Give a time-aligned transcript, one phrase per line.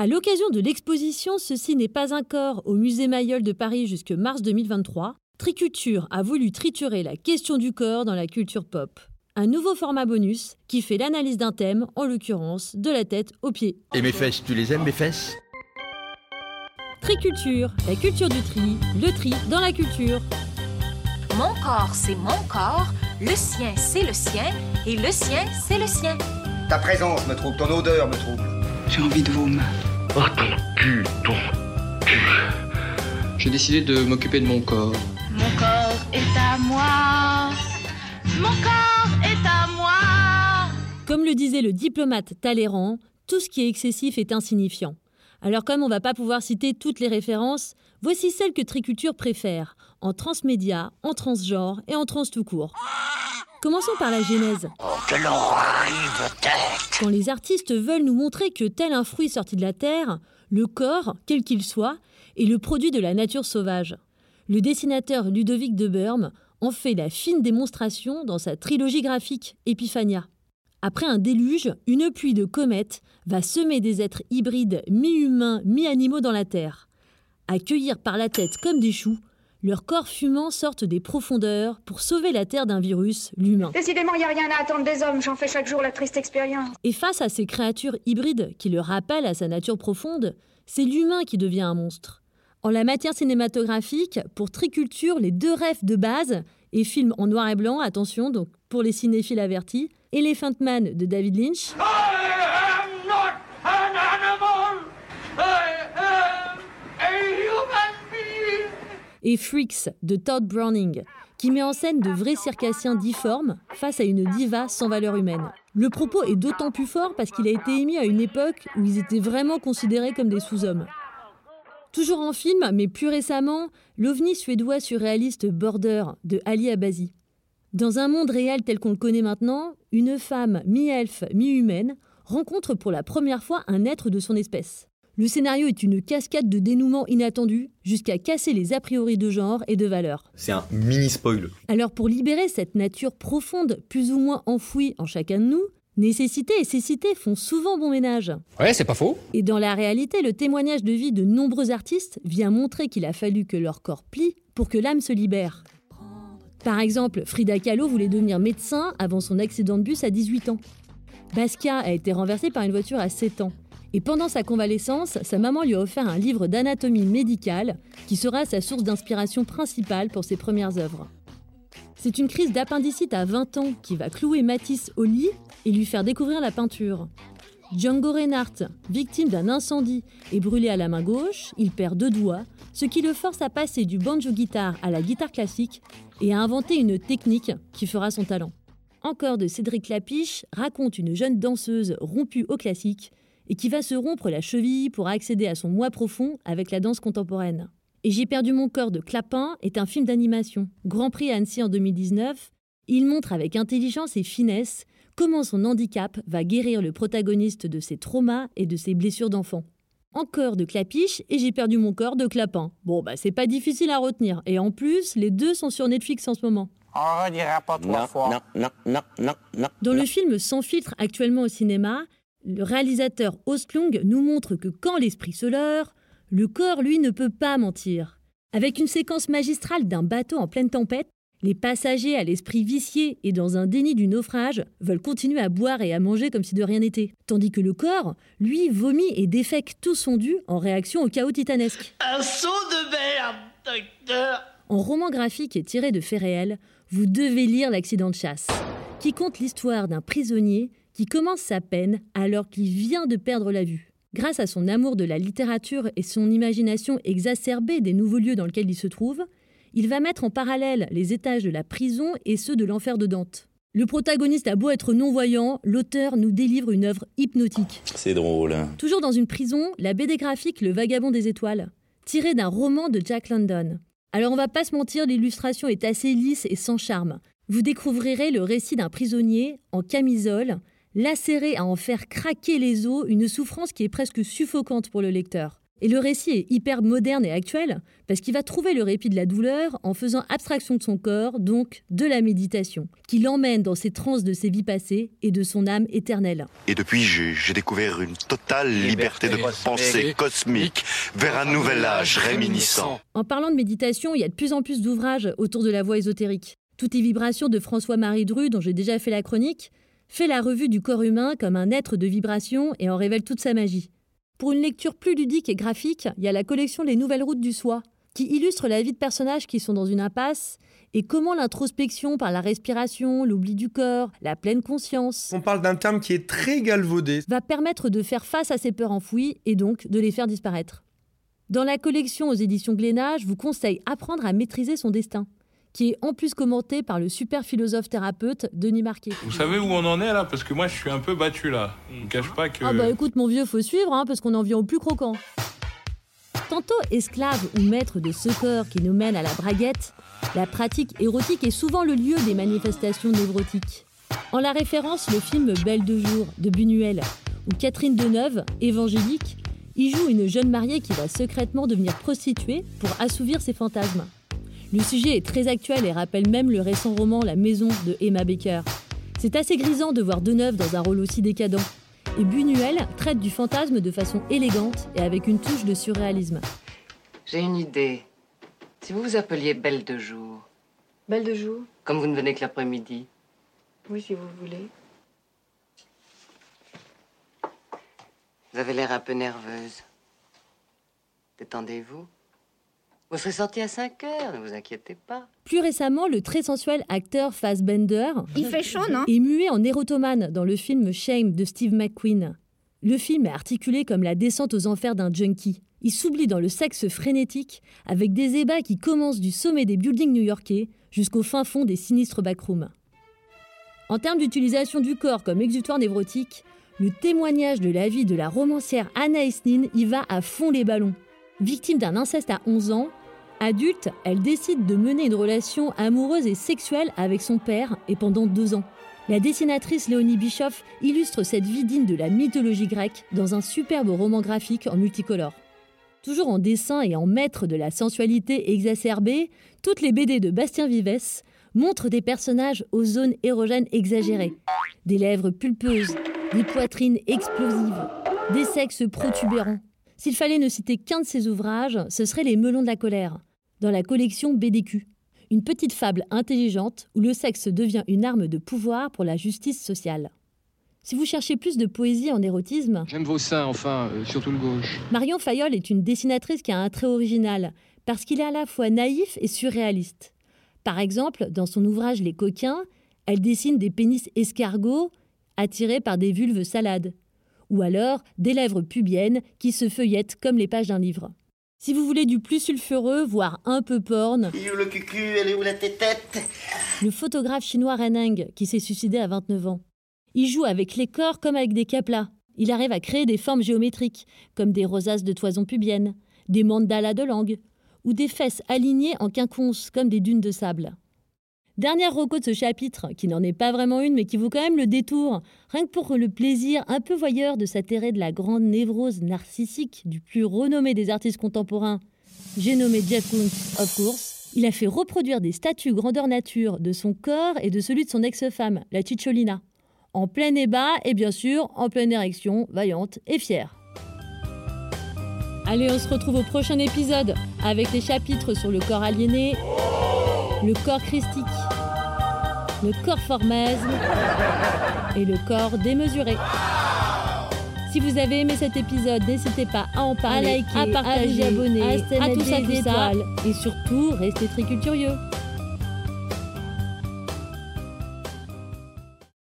[0.00, 4.12] À l'occasion de l'exposition Ceci n'est pas un corps au musée Mayol de Paris jusque
[4.12, 8.98] mars 2023, Triculture a voulu triturer la question du corps dans la culture pop.
[9.36, 13.52] Un nouveau format bonus qui fait l'analyse d'un thème, en l'occurrence de la tête aux
[13.52, 13.76] pieds.
[13.94, 15.34] Et mes fesses, tu les aimes mes fesses?
[17.02, 20.20] Triculture, la culture du tri, le tri dans la culture.
[21.36, 22.86] Mon corps, c'est mon corps,
[23.20, 24.50] le sien, c'est le sien,
[24.86, 26.16] et le sien, c'est le sien.
[26.70, 28.42] Ta présence me trouble, ton odeur me trouble.
[28.88, 29.89] J'ai envie de vos mains.
[30.16, 31.34] Oh ton cul, ton
[32.04, 32.18] cul.
[33.38, 34.92] J'ai décidé de m'occuper de mon corps.
[35.30, 37.50] Mon corps est à moi.
[38.40, 40.72] Mon corps est à moi.
[41.06, 44.96] Comme le disait le diplomate Talleyrand, tout ce qui est excessif est insignifiant.
[45.42, 49.76] Alors comme on va pas pouvoir citer toutes les références, voici celles que Triculture préfère,
[50.00, 52.72] en transmédia, en transgenre et en trans tout court.
[53.62, 54.68] Commençons par la genèse.
[54.82, 55.20] Oh, tête
[56.98, 60.18] Quand les artistes veulent nous montrer que tel un fruit sorti de la terre,
[60.50, 61.98] le corps, quel qu'il soit,
[62.38, 63.98] est le produit de la nature sauvage.
[64.48, 70.26] Le dessinateur Ludovic de Burme en fait la fine démonstration dans sa trilogie graphique Epiphania.
[70.80, 76.32] Après un déluge, une pluie de comètes va semer des êtres hybrides mi-humains, mi-animaux dans
[76.32, 76.88] la Terre.
[77.46, 79.18] Accueillir par la tête comme des choux,
[79.62, 83.70] leurs corps fumants sortent des profondeurs pour sauver la Terre d'un virus, l'humain.
[83.74, 86.16] Décidément, il n'y a rien à attendre des hommes, j'en fais chaque jour la triste
[86.16, 86.68] expérience.
[86.84, 90.34] Et face à ces créatures hybrides qui le rappellent à sa nature profonde,
[90.66, 92.22] c'est l'humain qui devient un monstre.
[92.62, 97.48] En la matière cinématographique, pour Triculture, les deux rêves de base, et films en noir
[97.48, 101.74] et blanc, attention, donc pour les cinéphiles avertis, Elephant Man de David Lynch.
[109.30, 111.04] Et Freaks de Todd Browning,
[111.38, 115.52] qui met en scène de vrais circassiens difformes face à une diva sans valeur humaine.
[115.72, 118.84] Le propos est d'autant plus fort parce qu'il a été émis à une époque où
[118.84, 120.86] ils étaient vraiment considérés comme des sous-hommes.
[121.92, 127.12] Toujours en film, mais plus récemment, l'ovni suédois surréaliste Border de Ali Abazi.
[127.72, 131.94] Dans un monde réel tel qu'on le connaît maintenant, une femme mi-elfe, mi-humaine
[132.24, 134.89] rencontre pour la première fois un être de son espèce.
[135.20, 139.62] Le scénario est une cascade de dénouements inattendus jusqu'à casser les a priori de genre
[139.68, 140.24] et de valeur.
[140.34, 141.50] C'est un mini spoil.
[141.68, 145.62] Alors pour libérer cette nature profonde, plus ou moins enfouie en chacun de nous,
[145.98, 148.32] nécessité et cécité font souvent bon ménage.
[148.58, 149.18] Ouais, c'est pas faux.
[149.34, 153.12] Et dans la réalité, le témoignage de vie de nombreux artistes vient montrer qu'il a
[153.12, 155.64] fallu que leur corps plie pour que l'âme se libère.
[156.64, 160.58] Par exemple, Frida Kahlo voulait devenir médecin avant son accident de bus à 18 ans.
[161.36, 163.52] Basquiat a été renversé par une voiture à 7 ans.
[163.92, 168.44] Et pendant sa convalescence, sa maman lui a offert un livre d'anatomie médicale qui sera
[168.44, 171.08] sa source d'inspiration principale pour ses premières œuvres.
[171.96, 175.30] C'est une crise d'appendicite à 20 ans qui va clouer Matisse au lit
[175.66, 177.08] et lui faire découvrir la peinture.
[177.76, 180.02] Django Reinhardt, victime d'un incendie
[180.32, 183.50] et brûlé à la main gauche, il perd deux doigts, ce qui le force à
[183.50, 185.82] passer du banjo-guitare à la guitare classique
[186.20, 188.52] et à inventer une technique qui fera son talent.
[189.02, 193.12] Encore de Cédric Lapiche raconte une jeune danseuse rompue au classique
[193.50, 196.78] et qui va se rompre la cheville pour accéder à son moi profond avec la
[196.78, 197.68] danse contemporaine.
[198.04, 200.68] Et J'ai perdu mon corps de Clapin est un film d'animation.
[200.86, 202.52] Grand prix à Annecy en 2019,
[202.86, 204.84] il montre avec intelligence et finesse
[205.16, 209.64] comment son handicap va guérir le protagoniste de ses traumas et de ses blessures d'enfant.
[210.14, 212.70] Encore de Clapiche et J'ai perdu mon corps de Clapin.
[212.84, 214.42] Bon, bah c'est pas difficile à retenir.
[214.46, 216.68] Et en plus, les deux sont sur Netflix en ce moment.
[216.94, 218.30] On redira pas trois fois.
[218.30, 219.68] Non, non, non, non, non.
[219.82, 222.04] Dans le film Sans filtre actuellement au cinéma,
[222.44, 225.94] le réalisateur Ostlung nous montre que quand l'esprit se leurre,
[226.30, 228.18] le corps, lui, ne peut pas mentir.
[228.52, 231.08] Avec une séquence magistrale d'un bateau en pleine tempête,
[231.42, 235.80] les passagers à l'esprit vicié et dans un déni du naufrage veulent continuer à boire
[235.80, 237.14] et à manger comme si de rien n'était.
[237.26, 241.32] Tandis que le corps, lui, vomit et défèque tout son dû en réaction au chaos
[241.32, 241.94] titanesque.
[242.00, 246.58] Un saut de merde, docteur En roman graphique et tiré de faits réels,
[246.90, 248.48] vous devez lire L'accident de chasse,
[249.00, 253.64] qui conte l'histoire d'un prisonnier qui commence sa peine alors qu'il vient de perdre la
[253.64, 253.90] vue.
[254.12, 258.44] Grâce à son amour de la littérature et son imagination exacerbée des nouveaux lieux dans
[258.44, 259.24] lesquels il se trouve,
[259.72, 263.06] il va mettre en parallèle les étages de la prison et ceux de l'enfer de
[263.06, 263.48] Dante.
[263.72, 267.80] Le protagoniste a beau être non-voyant, l'auteur nous délivre une œuvre hypnotique.
[267.94, 268.54] C'est drôle.
[268.76, 271.70] Toujours dans une prison, la BD graphique Le Vagabond des Étoiles,
[272.04, 273.78] tirée d'un roman de Jack London.
[274.12, 277.20] Alors on va pas se mentir, l'illustration est assez lisse et sans charme.
[277.48, 280.60] Vous découvrirez le récit d'un prisonnier en camisole
[280.94, 285.10] lacéré à en faire craquer les os, une souffrance qui est presque suffocante pour le
[285.10, 285.60] lecteur.
[285.82, 289.16] Et le récit est hyper moderne et actuel, parce qu'il va trouver le répit de
[289.16, 293.74] la douleur en faisant abstraction de son corps, donc de la méditation, qui l'emmène dans
[293.74, 296.46] ses transes de ses vies passées et de son âme éternelle.
[296.66, 300.84] Et depuis, j'ai découvert une totale liberté, de pensée cosmique
[301.16, 303.00] vers un nouvel âge réminiscent.
[303.14, 305.82] En parlant de méditation, il y a de plus en plus d'ouvrages autour de la
[305.82, 306.58] voie ésotérique.
[306.76, 309.70] Toutes les vibrations de François-Marie Dru, dont j'ai déjà fait la chronique,
[310.10, 313.40] fait la revue du corps humain comme un être de vibration et en révèle toute
[313.40, 313.90] sa magie.
[314.38, 317.40] Pour une lecture plus ludique et graphique, il y a la collection Les Nouvelles Routes
[317.40, 320.58] du Soi, qui illustre la vie de personnages qui sont dans une impasse
[320.94, 325.30] et comment l'introspection par la respiration, l'oubli du corps, la pleine conscience.
[325.32, 327.20] On parle d'un terme qui est très galvaudé.
[327.28, 330.82] Va permettre de faire face à ces peurs enfouies et donc de les faire disparaître.
[331.50, 335.26] Dans la collection aux éditions Glénat, je vous conseille Apprendre à maîtriser son destin
[335.72, 339.12] qui est en plus commenté par le super philosophe thérapeute Denis Marquet.
[339.22, 340.24] Vous savez où on en est là?
[340.24, 341.74] Parce que moi je suis un peu battu là.
[341.92, 342.64] Je ne cache pas que.
[342.64, 345.14] Ah bah écoute mon vieux, faut suivre hein, parce qu'on en vient au plus croquant.
[346.48, 349.94] Tantôt esclave ou maître de ce corps qui nous mène à la braguette,
[350.34, 353.86] la pratique érotique est souvent le lieu des manifestations névrotiques.
[354.32, 357.00] En la référence, le film Belle de jour de Buñuel,
[357.46, 359.38] où Catherine Deneuve, évangélique,
[359.76, 364.04] y joue une jeune mariée qui va secrètement devenir prostituée pour assouvir ses fantasmes.
[364.72, 368.22] Le sujet est très actuel et rappelle même le récent roman La Maison de Emma
[368.22, 368.60] Baker.
[369.18, 371.58] C'est assez grisant de voir Deneuve dans un rôle aussi décadent.
[372.20, 376.40] Et Buñuel traite du fantasme de façon élégante et avec une touche de surréalisme.
[377.26, 378.04] J'ai une idée.
[378.80, 380.48] Si vous vous appeliez Belle de jour.
[381.08, 383.06] Belle de jour Comme vous ne venez que l'après-midi.
[383.88, 384.68] Oui, si vous voulez.
[388.52, 389.82] Vous avez l'air un peu nerveuse.
[391.38, 392.06] Détendez-vous.
[393.10, 395.26] Vous serez sorti à 5 heures, ne vous inquiétez pas.
[395.44, 399.02] Plus récemment, le très sensuel acteur Fassbender Il fait chaud, non?
[399.08, 402.38] est muet en érotomane dans le film Shame de Steve McQueen.
[402.82, 405.60] Le film est articulé comme la descente aux enfers d'un junkie.
[405.82, 410.12] Il s'oublie dans le sexe frénétique avec des ébats qui commencent du sommet des buildings
[410.12, 412.70] new-yorkais jusqu'au fin fond des sinistres backrooms.
[413.88, 416.44] En termes d'utilisation du corps comme exutoire névrotique,
[416.78, 420.62] le témoignage de la vie de la romancière Anna Esnin y va à fond les
[420.64, 420.94] ballons.
[421.40, 422.88] Victime d'un inceste à 11 ans,
[423.42, 428.26] Adulte, elle décide de mener une relation amoureuse et sexuelle avec son père et pendant
[428.26, 428.64] deux ans.
[429.08, 433.88] La dessinatrice Léonie Bischoff illustre cette vie digne de la mythologie grecque dans un superbe
[433.88, 435.32] roman graphique en multicolore.
[436.02, 439.30] Toujours en dessin et en maître de la sensualité exacerbée,
[439.62, 441.22] toutes les BD de Bastien Vivès
[441.54, 444.34] montrent des personnages aux zones érogènes exagérées.
[444.84, 445.94] Des lèvres pulpeuses,
[446.34, 447.88] des poitrines explosives,
[448.34, 449.60] des sexes protubérants.
[449.96, 453.18] S'il fallait ne citer qu'un de ses ouvrages, ce serait Les Melons de la colère,
[453.60, 454.86] dans la collection BDQ.
[455.30, 459.62] Une petite fable intelligente où le sexe devient une arme de pouvoir pour la justice
[459.62, 460.10] sociale.
[460.82, 462.84] Si vous cherchez plus de poésie en érotisme.
[462.88, 464.80] J'aime vos seins, enfin, euh, surtout le gauche.
[464.90, 467.52] Marion Fayolle est une dessinatrice qui a un trait original,
[467.84, 470.14] parce qu'il est à la fois naïf et surréaliste.
[470.64, 472.62] Par exemple, dans son ouvrage Les coquins,
[473.06, 474.90] elle dessine des pénis escargots
[475.36, 476.94] attirés par des vulves salades,
[477.50, 481.12] ou alors des lèvres pubiennes qui se feuillettent comme les pages d'un livre.
[481.62, 484.96] Si vous voulez du plus sulfureux, voire un peu porn, Il est où le cucu
[484.96, 486.18] Elle est où la tétette
[486.82, 489.60] le photographe chinois Reneng, qui s'est suicidé à 29 ans.
[490.14, 492.08] Il joue avec les corps comme avec des caplas.
[492.38, 495.94] Il arrive à créer des formes géométriques, comme des rosaces de toison pubienne,
[496.30, 497.38] des mandalas de langue,
[497.84, 500.74] ou des fesses alignées en quinconce, comme des dunes de sable.
[501.60, 504.40] Dernière reco de ce chapitre, qui n'en est pas vraiment une, mais qui vaut quand
[504.40, 505.20] même le détour,
[505.50, 509.82] rien que pour le plaisir un peu voyeur de s'atterrer de la grande névrose narcissique
[509.84, 511.78] du plus renommé des artistes contemporains,
[512.38, 514.30] j'ai nommé Jeff Koons, of course.
[514.34, 517.90] Il a fait reproduire des statues grandeur nature de son corps et de celui de
[517.90, 519.42] son ex-femme, la Cicciolina,
[519.92, 523.54] en plein ébat et bien sûr en pleine érection, vaillante et fière.
[525.46, 527.14] Allez, on se retrouve au prochain épisode
[527.44, 529.34] avec les chapitres sur le corps aliéné,
[530.42, 531.24] le corps christique,
[532.62, 533.70] le corps formesme
[534.96, 536.16] et le corps démesuré.
[537.72, 541.24] Si vous avez aimé cet épisode, n'hésitez pas à en parler, à liker, à partager,
[541.24, 542.90] à, abonner, à, tout ça, tout ça.
[543.26, 544.96] Et surtout, restez très culturieux.